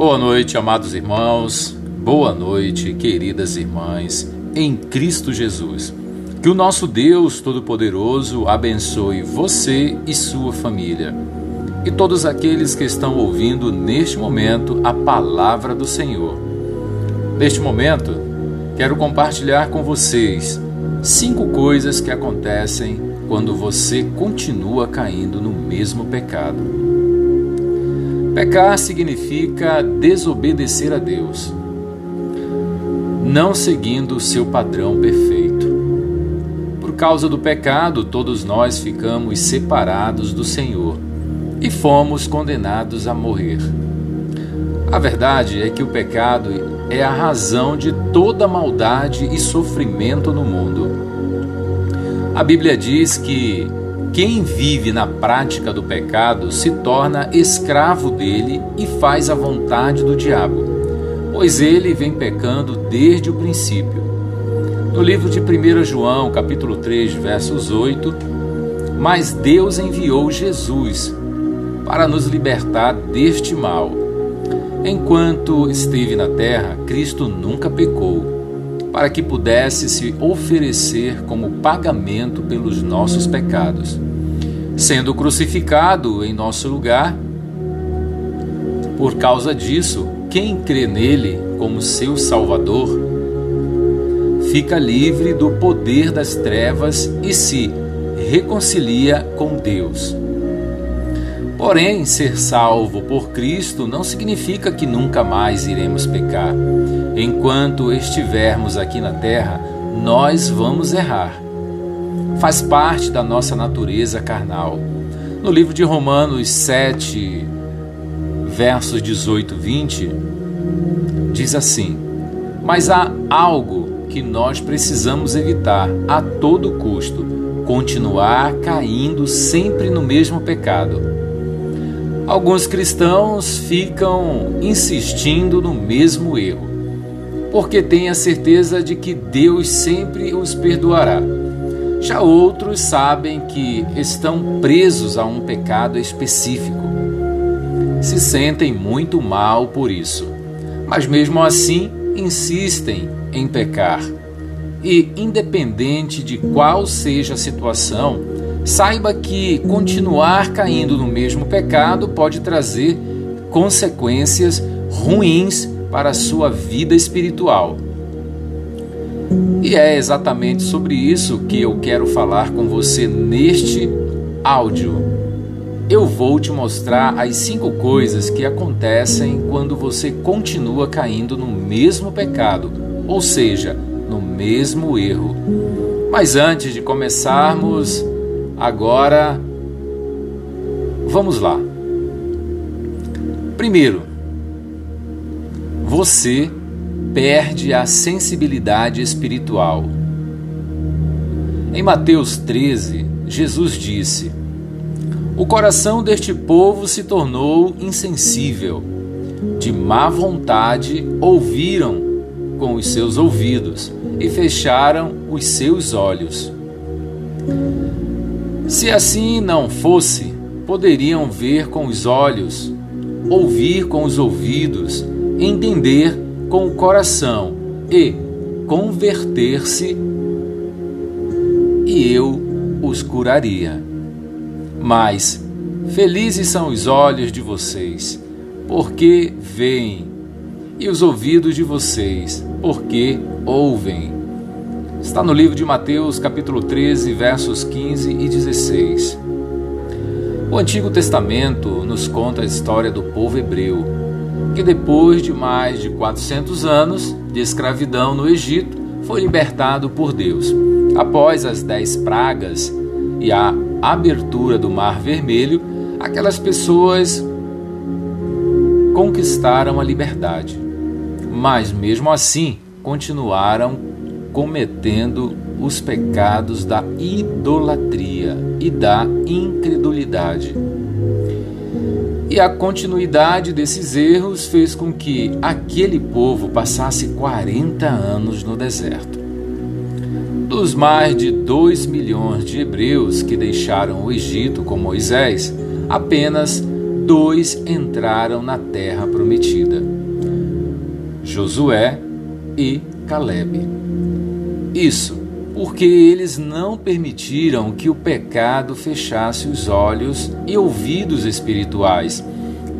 Boa 0.00 0.16
noite, 0.16 0.56
amados 0.56 0.94
irmãos. 0.94 1.76
Boa 1.98 2.32
noite, 2.32 2.94
queridas 2.94 3.58
irmãs, 3.58 4.34
em 4.54 4.74
Cristo 4.74 5.30
Jesus. 5.30 5.92
Que 6.42 6.48
o 6.48 6.54
nosso 6.54 6.86
Deus 6.86 7.42
Todo-Poderoso 7.42 8.48
abençoe 8.48 9.20
você 9.20 9.98
e 10.06 10.14
sua 10.14 10.54
família. 10.54 11.14
E 11.84 11.90
todos 11.90 12.24
aqueles 12.24 12.74
que 12.74 12.82
estão 12.82 13.14
ouvindo 13.14 13.70
neste 13.70 14.16
momento 14.16 14.80
a 14.82 14.94
palavra 14.94 15.74
do 15.74 15.84
Senhor. 15.84 16.34
Neste 17.36 17.60
momento, 17.60 18.16
quero 18.78 18.96
compartilhar 18.96 19.68
com 19.68 19.82
vocês 19.82 20.58
cinco 21.02 21.48
coisas 21.48 22.00
que 22.00 22.10
acontecem 22.10 22.98
quando 23.28 23.54
você 23.54 24.02
continua 24.16 24.88
caindo 24.88 25.42
no 25.42 25.50
mesmo 25.52 26.06
pecado. 26.06 26.89
Pecar 28.40 28.78
significa 28.78 29.82
desobedecer 29.82 30.94
a 30.94 30.96
Deus, 30.96 31.52
não 33.22 33.52
seguindo 33.52 34.16
o 34.16 34.20
seu 34.20 34.46
padrão 34.46 34.98
perfeito. 34.98 35.66
Por 36.80 36.94
causa 36.94 37.28
do 37.28 37.36
pecado, 37.36 38.02
todos 38.02 38.42
nós 38.42 38.78
ficamos 38.78 39.40
separados 39.40 40.32
do 40.32 40.42
Senhor 40.42 40.96
e 41.60 41.70
fomos 41.70 42.26
condenados 42.26 43.06
a 43.06 43.12
morrer. 43.12 43.58
A 44.90 44.98
verdade 44.98 45.60
é 45.60 45.68
que 45.68 45.82
o 45.82 45.88
pecado 45.88 46.48
é 46.88 47.02
a 47.02 47.12
razão 47.12 47.76
de 47.76 47.92
toda 48.10 48.48
maldade 48.48 49.28
e 49.30 49.38
sofrimento 49.38 50.32
no 50.32 50.46
mundo. 50.46 50.88
A 52.34 52.42
Bíblia 52.42 52.74
diz 52.74 53.18
que 53.18 53.70
quem 54.12 54.42
vive 54.42 54.92
na 54.92 55.06
prática 55.06 55.72
do 55.72 55.82
pecado 55.82 56.50
se 56.50 56.70
torna 56.70 57.30
escravo 57.32 58.10
dele 58.10 58.60
e 58.76 58.86
faz 58.98 59.30
a 59.30 59.34
vontade 59.34 60.02
do 60.02 60.16
diabo, 60.16 60.64
pois 61.32 61.60
ele 61.60 61.94
vem 61.94 62.12
pecando 62.12 62.76
desde 62.76 63.30
o 63.30 63.34
princípio. 63.34 64.02
No 64.92 65.00
livro 65.00 65.30
de 65.30 65.38
1 65.40 65.84
João, 65.84 66.32
capítulo 66.32 66.76
3, 66.78 67.12
versos 67.14 67.70
8, 67.70 68.12
mas 68.98 69.32
Deus 69.32 69.78
enviou 69.78 70.28
Jesus 70.30 71.14
para 71.86 72.08
nos 72.08 72.26
libertar 72.26 72.92
deste 72.92 73.54
mal. 73.54 73.92
Enquanto 74.84 75.70
esteve 75.70 76.16
na 76.16 76.28
terra, 76.28 76.76
Cristo 76.86 77.28
nunca 77.28 77.70
pecou 77.70 78.39
para 78.92 79.08
que 79.08 79.22
pudesse 79.22 79.88
se 79.88 80.14
oferecer 80.20 81.22
como 81.22 81.50
pagamento 81.50 82.42
pelos 82.42 82.82
nossos 82.82 83.26
pecados. 83.26 83.98
Sendo 84.76 85.14
crucificado 85.14 86.24
em 86.24 86.32
nosso 86.32 86.68
lugar, 86.68 87.16
por 88.96 89.16
causa 89.16 89.54
disso, 89.54 90.08
quem 90.28 90.56
crê 90.56 90.86
nele 90.86 91.38
como 91.58 91.80
seu 91.80 92.16
Salvador 92.16 92.88
fica 94.50 94.78
livre 94.78 95.32
do 95.32 95.50
poder 95.52 96.10
das 96.10 96.34
trevas 96.34 97.10
e 97.22 97.32
se 97.32 97.70
reconcilia 98.30 99.26
com 99.36 99.56
Deus. 99.56 100.16
Porém, 101.56 102.04
ser 102.04 102.38
salvo 102.38 103.02
por 103.02 103.30
Cristo 103.30 103.86
não 103.86 104.02
significa 104.02 104.72
que 104.72 104.86
nunca 104.86 105.22
mais 105.22 105.66
iremos 105.66 106.06
pecar. 106.06 106.54
Enquanto 107.16 107.92
estivermos 107.92 108.76
aqui 108.76 109.00
na 109.00 109.12
terra, 109.12 109.60
nós 110.02 110.48
vamos 110.48 110.92
errar. 110.92 111.32
Faz 112.38 112.62
parte 112.62 113.10
da 113.10 113.22
nossa 113.22 113.56
natureza 113.56 114.20
carnal. 114.20 114.78
No 115.42 115.50
livro 115.50 115.74
de 115.74 115.82
Romanos 115.82 116.48
7, 116.48 117.46
versos 118.46 119.02
18 119.02 119.54
e 119.54 119.58
20, 119.58 120.10
diz 121.32 121.54
assim: 121.54 121.96
Mas 122.62 122.88
há 122.88 123.10
algo 123.28 124.06
que 124.08 124.22
nós 124.22 124.60
precisamos 124.60 125.34
evitar 125.34 125.88
a 126.06 126.22
todo 126.22 126.72
custo: 126.72 127.24
continuar 127.66 128.54
caindo 128.56 129.26
sempre 129.26 129.90
no 129.90 130.02
mesmo 130.02 130.40
pecado. 130.40 131.00
Alguns 132.26 132.66
cristãos 132.66 133.58
ficam 133.58 134.58
insistindo 134.60 135.60
no 135.60 135.74
mesmo 135.74 136.38
erro, 136.38 136.69
porque 137.50 137.82
têm 137.82 138.08
a 138.08 138.14
certeza 138.14 138.82
de 138.82 138.94
que 138.94 139.14
Deus 139.14 139.68
sempre 139.68 140.34
os 140.34 140.54
perdoará. 140.54 141.20
Já 142.00 142.20
outros 142.20 142.80
sabem 142.80 143.40
que 143.40 143.84
estão 143.96 144.60
presos 144.60 145.18
a 145.18 145.24
um 145.24 145.40
pecado 145.40 145.98
específico. 145.98 146.80
Se 148.00 148.18
sentem 148.18 148.72
muito 148.72 149.20
mal 149.20 149.68
por 149.68 149.90
isso, 149.90 150.26
mas 150.86 151.06
mesmo 151.06 151.42
assim 151.42 151.90
insistem 152.16 153.08
em 153.32 153.46
pecar. 153.46 154.00
E, 154.82 155.10
independente 155.16 156.22
de 156.22 156.38
qual 156.38 156.86
seja 156.86 157.34
a 157.34 157.36
situação, 157.36 158.18
Saiba 158.64 159.14
que 159.14 159.58
continuar 159.60 160.52
caindo 160.52 160.96
no 160.96 161.06
mesmo 161.06 161.46
pecado 161.46 162.08
pode 162.08 162.40
trazer 162.40 162.96
consequências 163.50 164.62
ruins 164.90 165.68
para 165.90 166.10
a 166.10 166.14
sua 166.14 166.50
vida 166.50 166.94
espiritual. 166.94 167.76
E 169.62 169.76
é 169.76 169.96
exatamente 169.96 170.62
sobre 170.62 170.94
isso 170.94 171.40
que 171.40 171.60
eu 171.60 171.78
quero 171.78 172.06
falar 172.06 172.50
com 172.50 172.68
você 172.68 173.06
neste 173.06 173.88
áudio. 174.42 174.94
Eu 175.88 176.06
vou 176.06 176.38
te 176.38 176.52
mostrar 176.52 177.18
as 177.18 177.36
cinco 177.36 177.72
coisas 177.72 178.30
que 178.30 178.44
acontecem 178.44 179.42
quando 179.50 179.76
você 179.76 180.10
continua 180.10 180.86
caindo 180.86 181.36
no 181.36 181.46
mesmo 181.46 182.12
pecado, 182.12 182.70
ou 183.06 183.20
seja, 183.20 183.74
no 183.74 184.20
mesmo 184.20 184.98
erro. 184.98 185.34
Mas 186.10 186.36
antes 186.36 186.72
de 186.72 186.80
começarmos, 186.80 188.04
Agora, 188.60 189.40
vamos 191.06 191.40
lá. 191.40 191.58
Primeiro, 193.56 194.02
você 195.90 196.48
perde 197.12 197.74
a 197.74 197.84
sensibilidade 197.84 199.02
espiritual. 199.02 199.84
Em 201.74 201.82
Mateus 201.82 202.36
13, 202.36 203.04
Jesus 203.26 203.72
disse: 203.72 204.30
O 205.36 205.44
coração 205.46 206.00
deste 206.00 206.32
povo 206.32 206.86
se 206.86 207.02
tornou 207.02 207.74
insensível, 207.80 208.80
de 209.58 209.72
má 209.72 210.08
vontade 210.08 211.04
ouviram 211.20 212.00
com 212.56 212.74
os 212.74 212.86
seus 212.86 213.16
ouvidos 213.16 213.92
e 214.20 214.30
fecharam 214.30 215.12
os 215.28 215.44
seus 215.44 215.92
olhos. 215.92 216.52
Se 218.68 218.92
assim 218.92 219.40
não 219.40 219.68
fosse, 219.68 220.32
poderiam 220.68 221.28
ver 221.28 221.66
com 221.66 221.86
os 221.86 222.06
olhos, 222.06 222.72
ouvir 223.28 223.88
com 223.88 224.04
os 224.04 224.20
ouvidos, 224.20 225.04
entender 225.40 226.16
com 226.48 226.66
o 226.66 226.74
coração 226.74 227.54
e 227.90 228.14
converter-se, 228.66 229.96
e 231.86 232.12
eu 232.12 232.40
os 232.82 233.02
curaria. 233.02 233.82
Mas 234.80 235.42
felizes 235.88 236.48
são 236.48 236.68
os 236.68 236.86
olhos 236.86 237.32
de 237.32 237.40
vocês, 237.40 238.20
porque 238.68 239.32
veem, 239.40 240.06
e 240.78 240.88
os 240.88 241.02
ouvidos 241.02 241.54
de 241.54 241.62
vocês, 241.62 242.44
porque 242.60 243.18
ouvem. 243.46 244.12
Está 245.02 245.22
no 245.22 245.32
livro 245.32 245.54
de 245.54 245.64
Mateus, 245.64 246.18
capítulo 246.18 246.62
13, 246.62 247.14
versos 247.14 247.64
15 247.64 248.10
e 248.10 248.28
16. 248.28 249.18
O 250.50 250.58
Antigo 250.58 250.90
Testamento 250.90 251.84
nos 251.84 252.06
conta 252.06 252.42
a 252.42 252.44
história 252.44 252.90
do 252.90 253.02
povo 253.04 253.38
hebreu, 253.38 253.99
que 254.54 254.62
depois 254.62 255.22
de 255.22 255.32
mais 255.32 255.80
de 255.80 255.90
400 255.90 256.64
anos 256.64 257.14
de 257.32 257.40
escravidão 257.40 258.14
no 258.14 258.28
Egito, 258.28 258.76
foi 259.04 259.20
libertado 259.20 259.88
por 259.90 260.12
Deus. 260.12 260.54
Após 260.96 261.44
as 261.44 261.62
dez 261.62 261.96
pragas 261.96 262.72
e 263.20 263.32
a 263.32 263.54
abertura 263.80 264.58
do 264.58 264.68
Mar 264.68 265.00
Vermelho, 265.00 265.60
aquelas 265.98 266.38
pessoas 266.38 267.24
conquistaram 268.94 269.80
a 269.80 269.84
liberdade. 269.84 270.58
Mas 271.32 271.72
mesmo 271.72 272.10
assim, 272.10 272.58
continuaram 272.82 273.78
cometendo 274.32 275.34
os 275.60 275.80
pecados 275.80 276.64
da 276.64 276.82
idolatria 276.98 278.36
e 278.58 278.70
da 278.70 279.06
incredulidade. 279.26 280.54
E 282.30 282.38
a 282.38 282.48
continuidade 282.48 283.52
desses 283.52 283.96
erros 283.96 284.46
fez 284.46 284.72
com 284.72 284.92
que 284.92 285.32
aquele 285.42 285.98
povo 285.98 286.48
passasse 286.48 287.08
40 287.08 287.84
anos 287.88 288.44
no 288.44 288.56
deserto. 288.56 289.18
Dos 290.46 290.72
mais 290.72 291.16
de 291.16 291.32
2 291.32 291.86
milhões 291.86 292.44
de 292.44 292.60
hebreus 292.60 293.20
que 293.20 293.36
deixaram 293.36 294.04
o 294.04 294.12
Egito 294.12 294.62
com 294.62 294.78
Moisés, 294.78 295.52
apenas 295.88 296.62
dois 297.04 297.60
entraram 297.66 298.40
na 298.40 298.56
terra 298.58 299.08
prometida: 299.08 299.82
Josué 301.24 301.98
e 302.56 302.80
Caleb. 303.08 303.68
Isso 304.72 305.19
porque 305.54 305.84
eles 305.84 306.38
não 306.38 306.76
permitiram 306.76 307.72
que 307.72 307.90
o 307.90 307.94
pecado 307.94 308.74
fechasse 308.74 309.48
os 309.48 309.68
olhos 309.68 310.30
e 310.46 310.56
ouvidos 310.56 311.24
espirituais. 311.24 312.24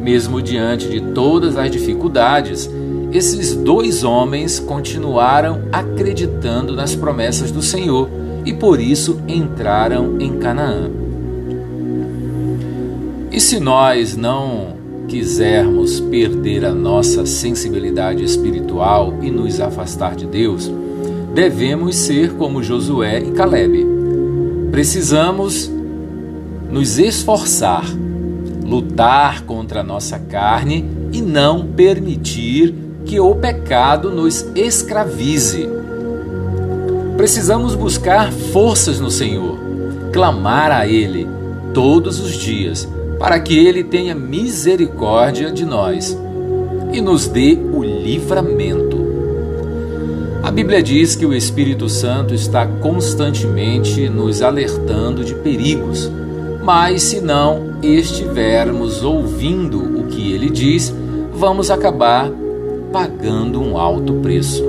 Mesmo 0.01 0.41
diante 0.41 0.89
de 0.89 1.01
todas 1.13 1.57
as 1.57 1.71
dificuldades, 1.71 2.71
esses 3.13 3.55
dois 3.55 4.05
homens 4.05 4.61
continuaram 4.61 5.63
acreditando 5.73 6.75
nas 6.75 6.95
promessas 6.95 7.51
do 7.51 7.61
Senhor 7.61 8.09
e 8.45 8.53
por 8.53 8.81
isso 8.81 9.21
entraram 9.27 10.21
em 10.21 10.39
Canaã. 10.39 10.91
E 13.33 13.41
se 13.41 13.61
nós 13.61 14.17
não 14.17 14.79
quisermos 15.09 15.99
perder 15.99 16.65
a 16.65 16.73
nossa 16.73 17.27
sensibilidade 17.27 18.25
espiritual 18.25 19.19
e 19.21 19.31
nos 19.31 19.61
afastar 19.61 20.15
de 20.15 20.25
Deus, 20.25 20.71
devemos 21.35 21.97
ser 21.97 22.33
como 22.33 22.63
Josué 22.63 23.21
e 23.21 23.31
Caleb. 23.33 23.87
Precisamos 24.71 25.71
nos 26.71 26.99
esforçar, 26.99 27.85
lutar 28.65 29.43
contra 29.43 29.81
a 29.81 29.85
nossa 29.85 30.19
carne 30.19 30.89
e 31.13 31.21
não 31.21 31.67
permitir 31.67 32.75
que 33.05 33.19
o 33.19 33.35
pecado 33.35 34.11
nos 34.11 34.47
escravize. 34.55 35.69
Precisamos 37.17 37.75
buscar 37.75 38.33
forças 38.33 39.01
no 39.01 39.11
Senhor, 39.11 39.59
clamar 40.13 40.71
a 40.71 40.87
Ele 40.87 41.27
todos 41.75 42.21
os 42.21 42.33
dias, 42.33 42.89
para 43.19 43.39
que 43.39 43.59
Ele 43.59 43.85
tenha 43.85 44.15
misericórdia 44.15 45.51
de 45.51 45.65
nós 45.65 46.17
e 46.93 47.01
nos 47.01 47.27
dê 47.27 47.59
o 47.73 47.83
livramento. 47.83 49.00
A 50.43 50.51
Bíblia 50.51 50.83
diz 50.83 51.15
que 51.15 51.27
o 51.27 51.35
Espírito 51.35 51.87
Santo 51.89 52.35
está 52.35 52.67
constantemente 52.67 54.09
nos 54.09 54.41
alertando 54.41 55.23
de 55.23 55.35
perigos, 55.35 56.11
mas 56.65 57.03
se 57.03 57.21
não 57.21 57.79
estivermos 57.83 59.03
ouvindo 59.05 60.01
o 60.01 60.07
que 60.07 60.33
ele 60.33 60.49
diz, 60.49 60.95
vamos 61.35 61.71
acabar 61.71 62.31
pagando 62.91 63.61
um 63.63 63.77
alto 63.77 64.15
preço. 64.15 64.65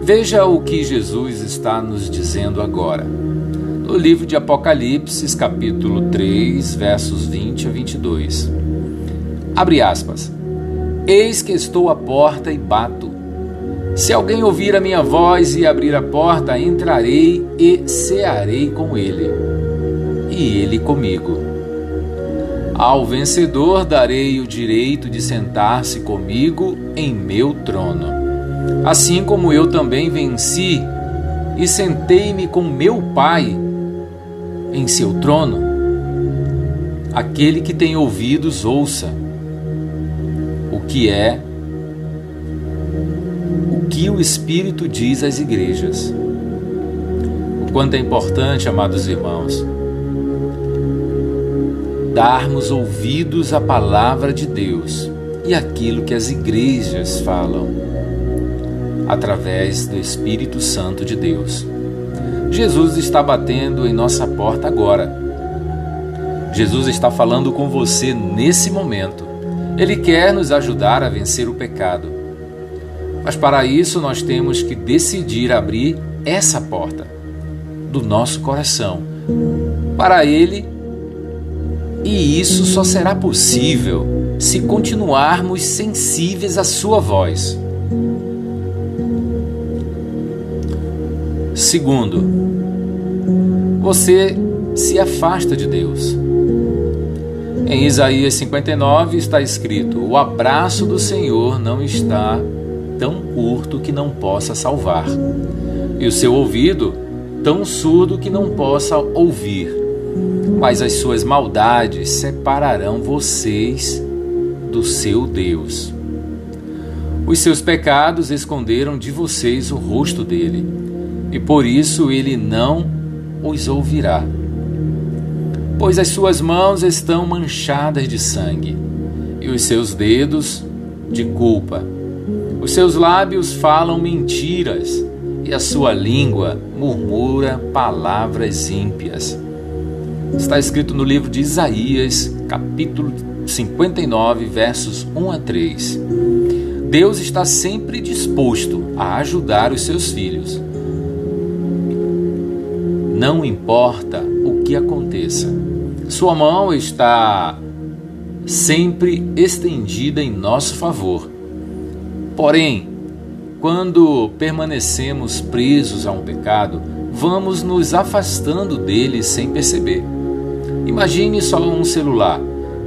Veja 0.00 0.44
o 0.44 0.62
que 0.62 0.84
Jesus 0.84 1.42
está 1.42 1.82
nos 1.82 2.08
dizendo 2.08 2.62
agora. 2.62 3.04
No 3.04 3.96
livro 3.96 4.24
de 4.24 4.36
Apocalipse, 4.36 5.36
capítulo 5.36 6.02
3, 6.10 6.74
versos 6.76 7.26
20 7.26 7.66
a 7.66 7.70
22. 7.70 8.50
Abre 9.56 9.82
aspas. 9.82 10.32
Eis 11.06 11.42
que 11.42 11.52
estou 11.52 11.90
à 11.90 11.96
porta 11.96 12.52
e 12.52 12.58
bato. 12.58 13.07
Se 13.98 14.12
alguém 14.12 14.44
ouvir 14.44 14.76
a 14.76 14.80
minha 14.80 15.02
voz 15.02 15.56
e 15.56 15.66
abrir 15.66 15.92
a 15.92 16.00
porta, 16.00 16.56
entrarei 16.56 17.44
e 17.58 17.82
cearei 17.88 18.70
com 18.70 18.96
ele, 18.96 19.28
e 20.30 20.58
ele 20.58 20.78
comigo. 20.78 21.36
Ao 22.76 23.04
vencedor 23.04 23.84
darei 23.84 24.38
o 24.38 24.46
direito 24.46 25.10
de 25.10 25.20
sentar-se 25.20 25.98
comigo 25.98 26.78
em 26.94 27.12
meu 27.12 27.52
trono. 27.52 28.06
Assim 28.84 29.24
como 29.24 29.52
eu 29.52 29.68
também 29.68 30.08
venci 30.08 30.80
e 31.56 31.66
sentei-me 31.66 32.46
com 32.46 32.62
meu 32.62 33.02
Pai 33.12 33.52
em 34.72 34.86
seu 34.86 35.14
trono. 35.14 35.58
Aquele 37.12 37.60
que 37.60 37.74
tem 37.74 37.96
ouvidos, 37.96 38.64
ouça 38.64 39.12
o 40.70 40.78
que 40.86 41.10
é 41.10 41.40
que 43.88 44.10
o 44.10 44.20
Espírito 44.20 44.86
diz 44.88 45.22
às 45.22 45.38
igrejas. 45.38 46.12
O 47.62 47.72
quanto 47.72 47.94
é 47.94 47.98
importante, 47.98 48.68
amados 48.68 49.08
irmãos, 49.08 49.64
darmos 52.14 52.70
ouvidos 52.70 53.52
à 53.52 53.60
palavra 53.60 54.32
de 54.32 54.46
Deus 54.46 55.10
e 55.44 55.54
aquilo 55.54 56.04
que 56.04 56.14
as 56.14 56.30
igrejas 56.30 57.20
falam 57.20 57.68
através 59.08 59.86
do 59.86 59.96
Espírito 59.96 60.60
Santo 60.60 61.04
de 61.04 61.16
Deus. 61.16 61.66
Jesus 62.50 62.96
está 62.96 63.22
batendo 63.22 63.86
em 63.86 63.92
nossa 63.92 64.26
porta 64.26 64.68
agora. 64.68 65.16
Jesus 66.52 66.86
está 66.88 67.10
falando 67.10 67.52
com 67.52 67.68
você 67.68 68.12
nesse 68.12 68.70
momento. 68.70 69.26
Ele 69.78 69.96
quer 69.96 70.32
nos 70.32 70.50
ajudar 70.50 71.02
a 71.02 71.08
vencer 71.08 71.48
o 71.48 71.54
pecado. 71.54 72.17
Mas 73.28 73.36
para 73.36 73.62
isso 73.62 74.00
nós 74.00 74.22
temos 74.22 74.62
que 74.62 74.74
decidir 74.74 75.52
abrir 75.52 75.98
essa 76.24 76.62
porta 76.62 77.06
do 77.92 78.00
nosso 78.02 78.40
coração 78.40 79.02
para 79.98 80.24
Ele, 80.24 80.64
e 82.02 82.40
isso 82.40 82.64
só 82.64 82.82
será 82.82 83.14
possível 83.14 84.06
se 84.38 84.60
continuarmos 84.60 85.62
sensíveis 85.62 86.56
à 86.56 86.64
Sua 86.64 87.00
voz. 87.00 87.58
Segundo, 91.54 92.24
você 93.82 94.34
se 94.74 94.98
afasta 94.98 95.54
de 95.54 95.66
Deus. 95.66 96.16
Em 97.66 97.84
Isaías 97.84 98.32
59 98.32 99.18
está 99.18 99.42
escrito: 99.42 100.02
O 100.02 100.16
abraço 100.16 100.86
do 100.86 100.98
Senhor 100.98 101.58
não 101.58 101.82
está 101.82 102.40
tão 102.98 103.20
curto 103.20 103.78
que 103.78 103.92
não 103.92 104.10
possa 104.10 104.54
salvar, 104.54 105.06
e 105.98 106.06
o 106.06 106.12
seu 106.12 106.34
ouvido 106.34 106.94
tão 107.42 107.64
surdo 107.64 108.18
que 108.18 108.28
não 108.28 108.50
possa 108.50 108.98
ouvir. 108.98 109.74
Mas 110.58 110.82
as 110.82 110.94
suas 110.94 111.22
maldades 111.22 112.08
separarão 112.10 113.00
vocês 113.00 114.02
do 114.72 114.82
seu 114.82 115.26
Deus. 115.26 115.94
Os 117.26 117.38
seus 117.38 117.60
pecados 117.60 118.30
esconderam 118.30 118.98
de 118.98 119.10
vocês 119.10 119.70
o 119.70 119.76
rosto 119.76 120.24
dele, 120.24 120.66
e 121.30 121.38
por 121.38 121.64
isso 121.64 122.10
ele 122.10 122.36
não 122.36 122.86
os 123.42 123.68
ouvirá. 123.68 124.24
Pois 125.78 125.98
as 125.98 126.08
suas 126.08 126.40
mãos 126.40 126.82
estão 126.82 127.24
manchadas 127.24 128.08
de 128.08 128.18
sangue, 128.18 128.76
e 129.40 129.48
os 129.48 129.62
seus 129.62 129.94
dedos 129.94 130.64
de 131.10 131.24
culpa 131.24 131.97
os 132.68 132.74
seus 132.74 132.96
lábios 132.96 133.54
falam 133.54 133.98
mentiras 133.98 135.02
e 135.42 135.54
a 135.54 135.58
sua 135.58 135.94
língua 135.94 136.60
murmura 136.78 137.56
palavras 137.72 138.68
ímpias. 138.68 139.38
Está 140.36 140.58
escrito 140.58 140.92
no 140.92 141.02
livro 141.02 141.30
de 141.30 141.40
Isaías, 141.40 142.30
capítulo 142.46 143.10
59, 143.46 144.44
versos 144.44 145.06
1 145.16 145.30
a 145.30 145.38
3. 145.38 146.00
Deus 146.90 147.18
está 147.18 147.42
sempre 147.46 148.02
disposto 148.02 148.84
a 148.98 149.16
ajudar 149.16 149.72
os 149.72 149.80
seus 149.80 150.12
filhos. 150.12 150.60
Não 153.14 153.46
importa 153.46 154.22
o 154.44 154.62
que 154.62 154.76
aconteça, 154.76 155.48
sua 156.10 156.34
mão 156.34 156.74
está 156.74 157.58
sempre 158.44 159.26
estendida 159.36 160.22
em 160.22 160.30
nosso 160.30 160.74
favor 160.74 161.37
Porém, 162.38 162.86
quando 163.60 164.30
permanecemos 164.38 165.40
presos 165.40 166.06
a 166.06 166.12
um 166.12 166.22
pecado, 166.22 166.80
vamos 167.10 167.64
nos 167.64 167.94
afastando 167.94 168.78
dele 168.78 169.24
sem 169.24 169.50
perceber. 169.50 170.04
Imagine 170.86 171.42
só 171.42 171.60
um 171.60 171.82
celular 171.82 172.40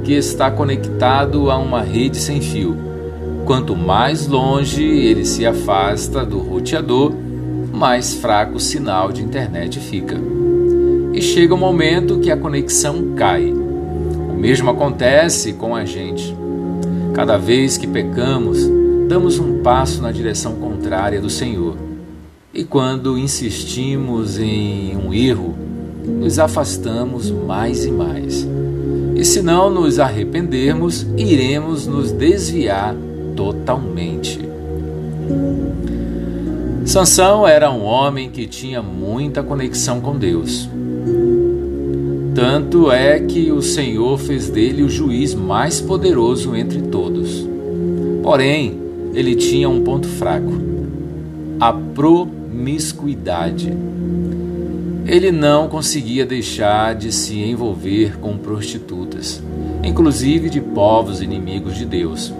que 0.04 0.14
está 0.14 0.50
conectado 0.50 1.50
a 1.50 1.58
uma 1.58 1.82
rede 1.82 2.16
sem 2.16 2.40
fio. 2.40 2.74
Quanto 3.44 3.76
mais 3.76 4.26
longe 4.26 4.82
ele 4.82 5.26
se 5.26 5.44
afasta 5.44 6.24
do 6.24 6.38
roteador, 6.38 7.12
mais 7.70 8.14
fraco 8.14 8.56
o 8.56 8.60
sinal 8.60 9.12
de 9.12 9.22
internet 9.22 9.78
fica. 9.80 10.16
E 11.12 11.20
chega 11.20 11.54
um 11.54 11.58
momento 11.58 12.20
que 12.20 12.30
a 12.30 12.38
conexão 12.38 13.12
cai. 13.14 13.52
O 13.52 14.34
mesmo 14.34 14.70
acontece 14.70 15.52
com 15.52 15.76
a 15.76 15.84
gente. 15.84 16.34
Cada 17.12 17.36
vez 17.36 17.76
que 17.76 17.86
pecamos, 17.86 18.66
damos 19.08 19.38
um 19.38 19.62
passo 19.62 20.02
na 20.02 20.12
direção 20.12 20.54
contrária 20.56 21.20
do 21.20 21.30
Senhor. 21.30 21.76
E 22.52 22.64
quando 22.64 23.16
insistimos 23.16 24.38
em 24.38 24.96
um 24.96 25.12
erro, 25.12 25.54
nos 26.04 26.38
afastamos 26.38 27.30
mais 27.30 27.84
e 27.84 27.90
mais. 27.90 28.46
E 29.14 29.24
se 29.24 29.40
não 29.40 29.70
nos 29.70 29.98
arrependermos, 29.98 31.06
iremos 31.16 31.86
nos 31.86 32.12
desviar 32.12 32.94
totalmente. 33.36 34.40
Sansão 36.84 37.46
era 37.46 37.70
um 37.70 37.84
homem 37.84 38.30
que 38.30 38.46
tinha 38.46 38.82
muita 38.82 39.42
conexão 39.42 40.00
com 40.00 40.18
Deus. 40.18 40.68
Tanto 42.34 42.90
é 42.90 43.20
que 43.20 43.52
o 43.52 43.62
Senhor 43.62 44.18
fez 44.18 44.48
dele 44.48 44.82
o 44.82 44.88
juiz 44.88 45.34
mais 45.34 45.80
poderoso 45.80 46.56
entre 46.56 46.82
todos. 46.82 47.46
Porém, 48.22 48.81
ele 49.12 49.34
tinha 49.34 49.68
um 49.68 49.82
ponto 49.82 50.08
fraco: 50.08 50.52
a 51.60 51.72
promiscuidade. 51.72 53.72
Ele 55.04 55.32
não 55.32 55.68
conseguia 55.68 56.24
deixar 56.24 56.94
de 56.94 57.10
se 57.10 57.36
envolver 57.36 58.18
com 58.18 58.38
prostitutas, 58.38 59.42
inclusive 59.82 60.48
de 60.48 60.60
povos 60.60 61.20
inimigos 61.20 61.76
de 61.76 61.84
Deus. 61.84 62.32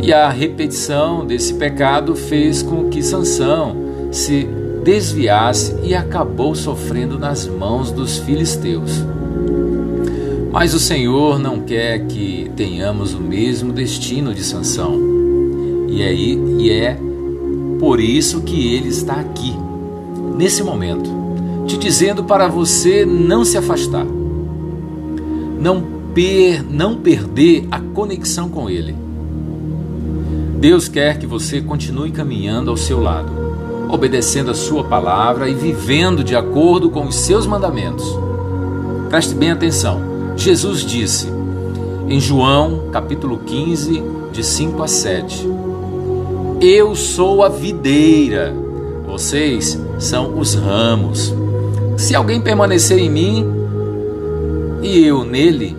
E 0.00 0.12
a 0.12 0.30
repetição 0.30 1.26
desse 1.26 1.54
pecado 1.54 2.14
fez 2.14 2.62
com 2.62 2.88
que 2.88 3.02
Sansão 3.02 3.76
se 4.10 4.48
desviasse 4.82 5.76
e 5.82 5.94
acabou 5.94 6.54
sofrendo 6.54 7.18
nas 7.18 7.46
mãos 7.46 7.90
dos 7.90 8.18
filisteus. 8.18 9.04
Mas 10.50 10.72
o 10.72 10.80
Senhor 10.80 11.38
não 11.38 11.60
quer 11.60 12.06
que 12.06 12.50
tenhamos 12.56 13.12
o 13.12 13.20
mesmo 13.20 13.72
destino 13.72 14.32
de 14.32 14.42
Sansão. 14.42 15.07
E 15.88 16.02
é, 16.02 16.12
e 16.12 16.70
é 16.70 16.98
por 17.80 17.98
isso 17.98 18.42
que 18.42 18.74
ele 18.74 18.88
está 18.88 19.14
aqui, 19.14 19.54
nesse 20.36 20.62
momento, 20.62 21.10
te 21.66 21.76
dizendo 21.76 22.24
para 22.24 22.48
você 22.48 23.04
não 23.04 23.44
se 23.44 23.56
afastar, 23.56 24.06
não, 25.58 25.82
per, 26.14 26.62
não 26.62 26.96
perder 26.96 27.66
a 27.70 27.80
conexão 27.80 28.48
com 28.48 28.70
Ele. 28.70 28.94
Deus 30.58 30.88
quer 30.88 31.18
que 31.18 31.26
você 31.26 31.60
continue 31.60 32.10
caminhando 32.10 32.70
ao 32.70 32.76
seu 32.76 33.00
lado, 33.00 33.30
obedecendo 33.88 34.50
a 34.50 34.54
Sua 34.54 34.84
palavra 34.84 35.48
e 35.48 35.54
vivendo 35.54 36.24
de 36.24 36.34
acordo 36.34 36.90
com 36.90 37.06
os 37.06 37.14
seus 37.14 37.46
mandamentos. 37.46 38.04
Preste 39.08 39.34
bem 39.34 39.50
atenção. 39.50 40.00
Jesus 40.36 40.80
disse 40.80 41.28
em 42.08 42.20
João 42.20 42.88
capítulo 42.90 43.38
15, 43.38 44.02
de 44.32 44.44
5 44.44 44.82
a 44.82 44.88
7: 44.88 45.48
Eu 46.60 46.96
sou 46.96 47.44
a 47.44 47.48
videira, 47.48 48.52
vocês 49.06 49.80
são 50.00 50.36
os 50.36 50.54
ramos. 50.54 51.32
Se 51.96 52.16
alguém 52.16 52.40
permanecer 52.40 52.98
em 52.98 53.08
mim 53.08 53.46
e 54.82 55.06
eu 55.06 55.24
nele, 55.24 55.76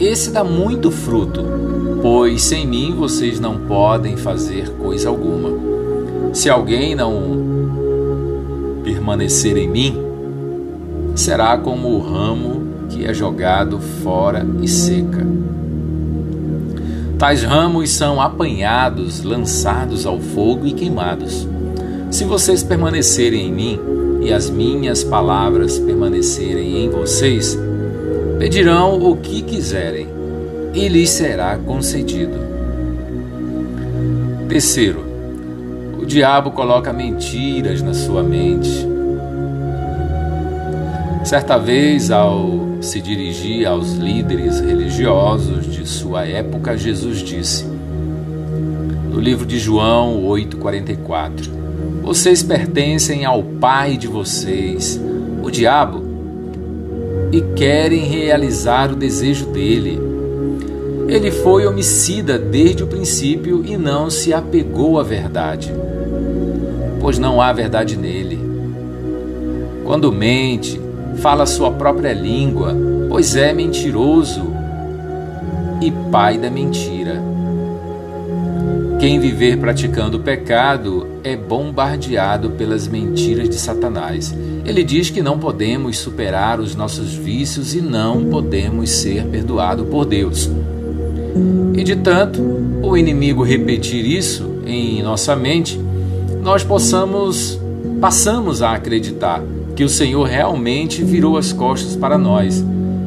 esse 0.00 0.30
dá 0.30 0.42
muito 0.42 0.90
fruto, 0.90 1.44
pois 2.00 2.40
sem 2.40 2.66
mim 2.66 2.94
vocês 2.94 3.38
não 3.38 3.58
podem 3.66 4.16
fazer 4.16 4.70
coisa 4.70 5.10
alguma. 5.10 5.50
Se 6.32 6.48
alguém 6.48 6.94
não 6.94 8.80
permanecer 8.82 9.58
em 9.58 9.68
mim, 9.68 9.94
será 11.14 11.58
como 11.58 11.88
o 11.88 12.00
ramo 12.00 12.62
que 12.88 13.04
é 13.04 13.12
jogado 13.12 13.78
fora 14.02 14.46
e 14.62 14.68
seca. 14.68 15.43
Tais 17.18 17.42
ramos 17.42 17.90
são 17.90 18.20
apanhados, 18.20 19.22
lançados 19.22 20.04
ao 20.04 20.18
fogo 20.18 20.66
e 20.66 20.72
queimados. 20.72 21.46
Se 22.10 22.24
vocês 22.24 22.62
permanecerem 22.62 23.46
em 23.46 23.52
mim 23.52 23.80
e 24.20 24.32
as 24.32 24.50
minhas 24.50 25.04
palavras 25.04 25.78
permanecerem 25.78 26.84
em 26.84 26.90
vocês, 26.90 27.58
pedirão 28.38 29.00
o 29.00 29.16
que 29.16 29.42
quiserem 29.42 30.08
e 30.74 30.88
lhes 30.88 31.10
será 31.10 31.56
concedido. 31.56 32.36
Terceiro, 34.48 35.04
o 36.00 36.04
diabo 36.04 36.50
coloca 36.50 36.92
mentiras 36.92 37.80
na 37.80 37.94
sua 37.94 38.22
mente. 38.22 38.93
Certa 41.24 41.56
vez, 41.56 42.10
ao 42.10 42.76
se 42.82 43.00
dirigir 43.00 43.66
aos 43.66 43.94
líderes 43.94 44.60
religiosos 44.60 45.64
de 45.66 45.88
sua 45.88 46.26
época, 46.26 46.76
Jesus 46.76 47.20
disse, 47.20 47.64
no 49.10 49.18
livro 49.18 49.46
de 49.46 49.58
João 49.58 50.22
8,44: 50.24 51.48
Vocês 52.02 52.42
pertencem 52.42 53.24
ao 53.24 53.42
pai 53.42 53.96
de 53.96 54.06
vocês, 54.06 55.00
o 55.42 55.50
diabo, 55.50 56.04
e 57.32 57.40
querem 57.56 58.04
realizar 58.04 58.92
o 58.92 58.96
desejo 58.96 59.46
dele. 59.46 59.98
Ele 61.08 61.30
foi 61.30 61.66
homicida 61.66 62.38
desde 62.38 62.84
o 62.84 62.86
princípio 62.86 63.64
e 63.64 63.78
não 63.78 64.10
se 64.10 64.34
apegou 64.34 65.00
à 65.00 65.02
verdade, 65.02 65.72
pois 67.00 67.18
não 67.18 67.40
há 67.40 67.50
verdade 67.50 67.96
nele. 67.96 68.38
Quando 69.84 70.12
mente, 70.12 70.83
fala 71.18 71.46
sua 71.46 71.70
própria 71.70 72.12
língua, 72.12 72.74
pois 73.08 73.36
é 73.36 73.52
mentiroso 73.52 74.52
e 75.80 75.90
pai 76.10 76.38
da 76.38 76.50
mentira. 76.50 77.22
Quem 78.98 79.18
viver 79.18 79.58
praticando 79.58 80.16
o 80.16 80.20
pecado 80.20 81.06
é 81.22 81.36
bombardeado 81.36 82.50
pelas 82.50 82.88
mentiras 82.88 83.48
de 83.48 83.56
Satanás. 83.56 84.34
Ele 84.64 84.82
diz 84.82 85.10
que 85.10 85.20
não 85.20 85.38
podemos 85.38 85.98
superar 85.98 86.58
os 86.58 86.74
nossos 86.74 87.12
vícios 87.12 87.74
e 87.74 87.82
não 87.82 88.24
podemos 88.24 88.88
ser 88.90 89.26
perdoados 89.26 89.86
por 89.88 90.06
Deus. 90.06 90.50
E 91.74 91.82
de 91.82 91.96
tanto 91.96 92.40
o 92.82 92.96
inimigo 92.96 93.42
repetir 93.42 94.06
isso 94.06 94.60
em 94.64 95.02
nossa 95.02 95.36
mente, 95.36 95.78
nós 96.42 96.62
possamos 96.62 97.60
passamos 98.00 98.62
a 98.62 98.72
acreditar 98.72 99.42
que 99.74 99.84
o 99.84 99.88
Senhor 99.88 100.24
realmente 100.24 101.02
virou 101.02 101.36
as 101.36 101.52
costas 101.52 101.96
para 101.96 102.16
nós 102.16 102.64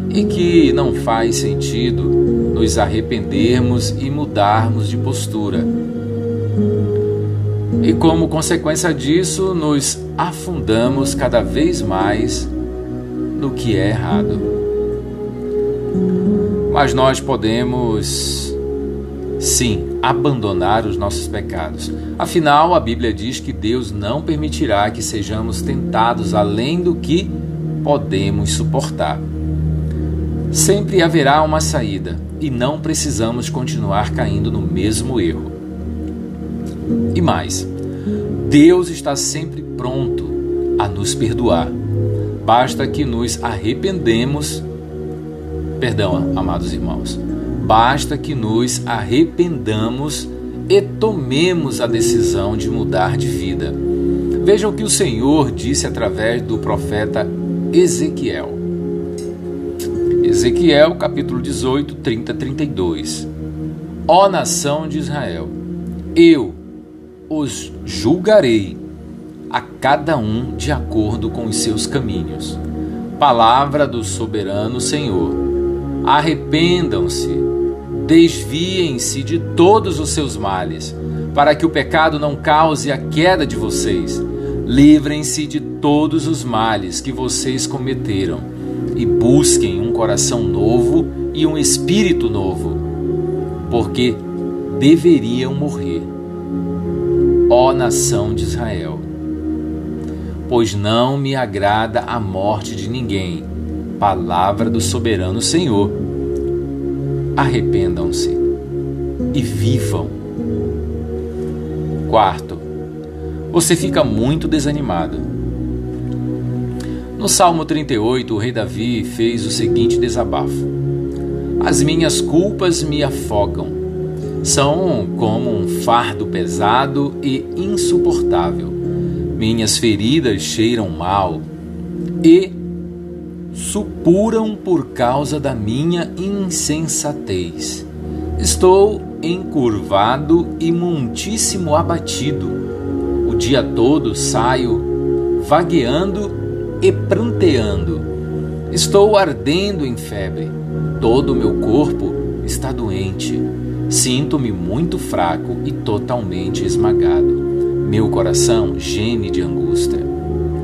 e 0.09 0.25
que 0.25 0.73
não 0.73 0.93
faz 0.93 1.37
sentido 1.37 2.03
nos 2.03 2.77
arrependermos 2.77 3.91
e 3.91 4.09
mudarmos 4.09 4.87
de 4.87 4.97
postura. 4.97 5.63
E 7.83 7.93
como 7.93 8.27
consequência 8.27 8.93
disso, 8.93 9.53
nos 9.53 9.99
afundamos 10.17 11.13
cada 11.13 11.41
vez 11.41 11.81
mais 11.81 12.47
no 13.39 13.51
que 13.51 13.77
é 13.77 13.89
errado. 13.89 14.39
Mas 16.73 16.93
nós 16.93 17.19
podemos, 17.19 18.55
sim, 19.39 19.97
abandonar 20.01 20.85
os 20.85 20.97
nossos 20.97 21.27
pecados. 21.27 21.91
Afinal, 22.17 22.73
a 22.73 22.79
Bíblia 22.79 23.13
diz 23.13 23.39
que 23.39 23.53
Deus 23.53 23.91
não 23.91 24.21
permitirá 24.21 24.89
que 24.89 25.01
sejamos 25.01 25.61
tentados 25.61 26.33
além 26.33 26.81
do 26.81 26.95
que 26.95 27.29
podemos 27.83 28.51
suportar. 28.51 29.19
Sempre 30.51 31.01
haverá 31.01 31.41
uma 31.43 31.61
saída 31.61 32.17
e 32.39 32.49
não 32.49 32.79
precisamos 32.79 33.49
continuar 33.49 34.11
caindo 34.11 34.51
no 34.51 34.61
mesmo 34.61 35.19
erro. 35.19 35.51
E 37.13 37.21
mais, 37.21 37.67
Deus 38.49 38.89
está 38.89 39.15
sempre 39.15 39.61
pronto 39.61 40.25
a 40.79 40.87
nos 40.87 41.13
perdoar. 41.13 41.69
Basta 42.45 42.87
que 42.87 43.03
nos 43.03 43.43
arrependemos. 43.43 44.63
Perdão, 45.79 46.31
amados 46.35 46.73
irmãos. 46.73 47.19
Basta 47.67 48.17
que 48.17 48.33
nos 48.33 48.81
arrependamos 48.87 50.25
e 50.69 50.81
tomemos 50.81 51.81
a 51.81 51.85
decisão 51.85 52.55
de 52.55 52.69
mudar 52.69 53.17
de 53.17 53.27
vida. 53.27 53.73
Vejam 54.45 54.69
o 54.69 54.73
que 54.73 54.83
o 54.83 54.89
Senhor 54.89 55.51
disse 55.51 55.85
através 55.85 56.41
do 56.41 56.59
profeta 56.59 57.27
Ezequiel. 57.73 58.57
Ezequiel, 60.23 60.95
capítulo 60.95 61.41
18, 61.41 61.95
30 61.95 62.33
32. 62.35 63.27
Ó 64.07 64.29
nação 64.29 64.87
de 64.87 64.99
Israel, 64.99 65.49
eu 66.15 66.55
os 67.27 67.73
julgarei 67.83 68.77
a 69.49 69.59
cada 69.59 70.15
um 70.15 70.55
de 70.55 70.71
acordo 70.71 71.29
com 71.29 71.43
os 71.47 71.57
seus 71.57 71.85
caminhos. 71.85 72.57
Palavra 73.19 73.85
do 73.85 74.05
soberano 74.05 74.79
Senhor. 74.79 75.35
Arrependam-se, 76.05 77.56
desviem-se 78.07 79.21
de 79.21 79.37
todos 79.37 79.99
os 79.99 80.09
seus 80.11 80.37
males, 80.37 80.95
para 81.35 81.53
que 81.53 81.65
o 81.65 81.69
pecado 81.69 82.17
não 82.17 82.37
cause 82.37 82.89
a 82.89 82.97
queda 82.97 83.45
de 83.45 83.57
vocês. 83.57 84.23
Livrem-se 84.65 85.45
de 85.45 85.59
todos 85.59 86.25
os 86.25 86.43
males 86.43 87.01
que 87.01 87.11
vocês 87.11 87.67
cometeram 87.67 88.39
e 88.95 89.05
busquem 89.05 89.81
um 89.81 89.91
coração 89.91 90.41
novo 90.41 91.05
e 91.33 91.45
um 91.45 91.57
espírito 91.57 92.29
novo, 92.29 92.77
porque 93.69 94.15
deveriam 94.79 95.53
morrer, 95.53 96.01
ó 97.49 97.73
nação 97.73 98.33
de 98.33 98.43
Israel. 98.43 98.99
Pois 100.49 100.73
não 100.73 101.17
me 101.17 101.35
agrada 101.35 102.01
a 102.01 102.19
morte 102.19 102.73
de 102.73 102.89
ninguém, 102.89 103.43
palavra 103.99 104.69
do 104.69 104.79
soberano 104.79 105.41
Senhor. 105.41 106.06
Arrependam-se 107.37 108.35
e 109.31 109.41
vivam. 109.43 110.07
Quarto, 112.09 112.57
você 113.51 113.75
fica 113.75 114.03
muito 114.03 114.47
desanimado 114.47 115.19
No 117.17 117.29
Salmo 117.29 117.63
38, 117.63 118.33
o 118.33 118.37
rei 118.39 118.51
Davi 118.51 119.03
fez 119.03 119.45
o 119.45 119.51
seguinte 119.51 119.99
desabafo: 119.99 120.67
As 121.59 121.83
minhas 121.83 122.21
culpas 122.21 122.81
me 122.81 123.03
afogam. 123.03 123.67
São 124.43 125.07
como 125.17 125.55
um 125.55 125.67
fardo 125.83 126.25
pesado 126.25 127.17
e 127.21 127.45
insuportável. 127.55 128.71
Minhas 129.37 129.77
feridas 129.77 130.41
cheiram 130.41 130.89
mal 130.89 131.39
e 132.23 132.51
supuram 133.57 134.55
por 134.55 134.89
causa 134.89 135.39
da 135.39 135.55
minha 135.55 136.11
insensatez. 136.15 137.83
Estou 138.37 139.01
encurvado 139.21 140.49
e 140.59 140.71
muitíssimo 140.71 141.75
abatido. 141.75 142.47
O 143.27 143.33
dia 143.33 143.63
todo 143.63 144.13
saio 144.13 145.41
vagueando 145.47 146.31
e 146.83 146.91
pranteando. 146.91 147.99
Estou 148.71 149.17
ardendo 149.17 149.83
em 149.83 149.97
febre. 149.97 150.51
Todo 151.01 151.33
o 151.33 151.35
meu 151.35 151.55
corpo 151.55 152.13
está 152.45 152.71
doente. 152.71 153.41
Sinto-me 153.89 154.51
muito 154.51 154.99
fraco 154.99 155.57
e 155.65 155.71
totalmente 155.71 156.63
esmagado. 156.63 157.25
Meu 157.89 158.09
coração 158.09 158.77
geme 158.77 159.31
de 159.31 159.41
angústia. 159.41 159.99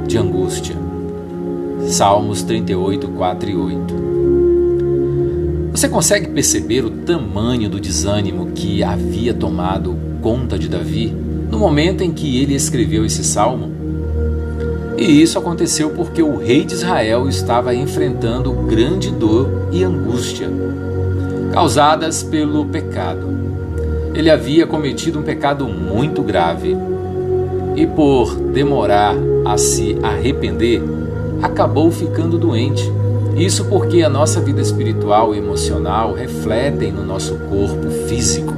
De 0.06 0.16
angústia. 0.16 0.83
Salmos 1.94 2.42
38, 2.42 3.08
4 3.10 3.50
e 3.52 3.56
8. 3.56 3.94
Você 5.74 5.88
consegue 5.88 6.28
perceber 6.30 6.84
o 6.84 6.90
tamanho 6.90 7.70
do 7.70 7.80
desânimo 7.80 8.48
que 8.48 8.84
havia 8.84 9.32
tomado 9.32 9.96
conta 10.20 10.58
de 10.58 10.68
Davi 10.68 11.16
no 11.52 11.60
momento 11.60 12.04
em 12.04 12.12
que 12.12 12.42
ele 12.42 12.56
escreveu 12.56 13.06
esse 13.06 13.24
salmo? 13.24 13.72
E 14.98 15.22
isso 15.22 15.38
aconteceu 15.38 15.92
porque 15.92 16.24
o 16.24 16.36
rei 16.36 16.66
de 16.66 16.74
Israel 16.74 17.30
estava 17.30 17.76
enfrentando 17.76 18.52
grande 18.52 19.12
dor 19.12 19.68
e 19.72 19.84
angústia, 19.84 20.50
causadas 21.54 22.24
pelo 22.24 22.66
pecado. 22.66 23.28
Ele 24.16 24.32
havia 24.32 24.66
cometido 24.66 25.20
um 25.20 25.24
pecado 25.24 25.68
muito 25.68 26.24
grave 26.24 26.76
e, 27.76 27.86
por 27.86 28.36
demorar 28.36 29.16
a 29.46 29.60
se 29.60 29.96
arrepender, 30.02 30.82
acabou 31.44 31.92
ficando 31.92 32.38
doente. 32.38 32.90
Isso 33.36 33.66
porque 33.66 34.02
a 34.02 34.10
nossa 34.10 34.40
vida 34.40 34.62
espiritual 34.62 35.36
e 35.36 35.38
emocional 35.38 36.14
refletem 36.14 36.92
no 36.92 37.06
nosso 37.06 37.36
corpo 37.36 37.90
físico. 38.08 38.54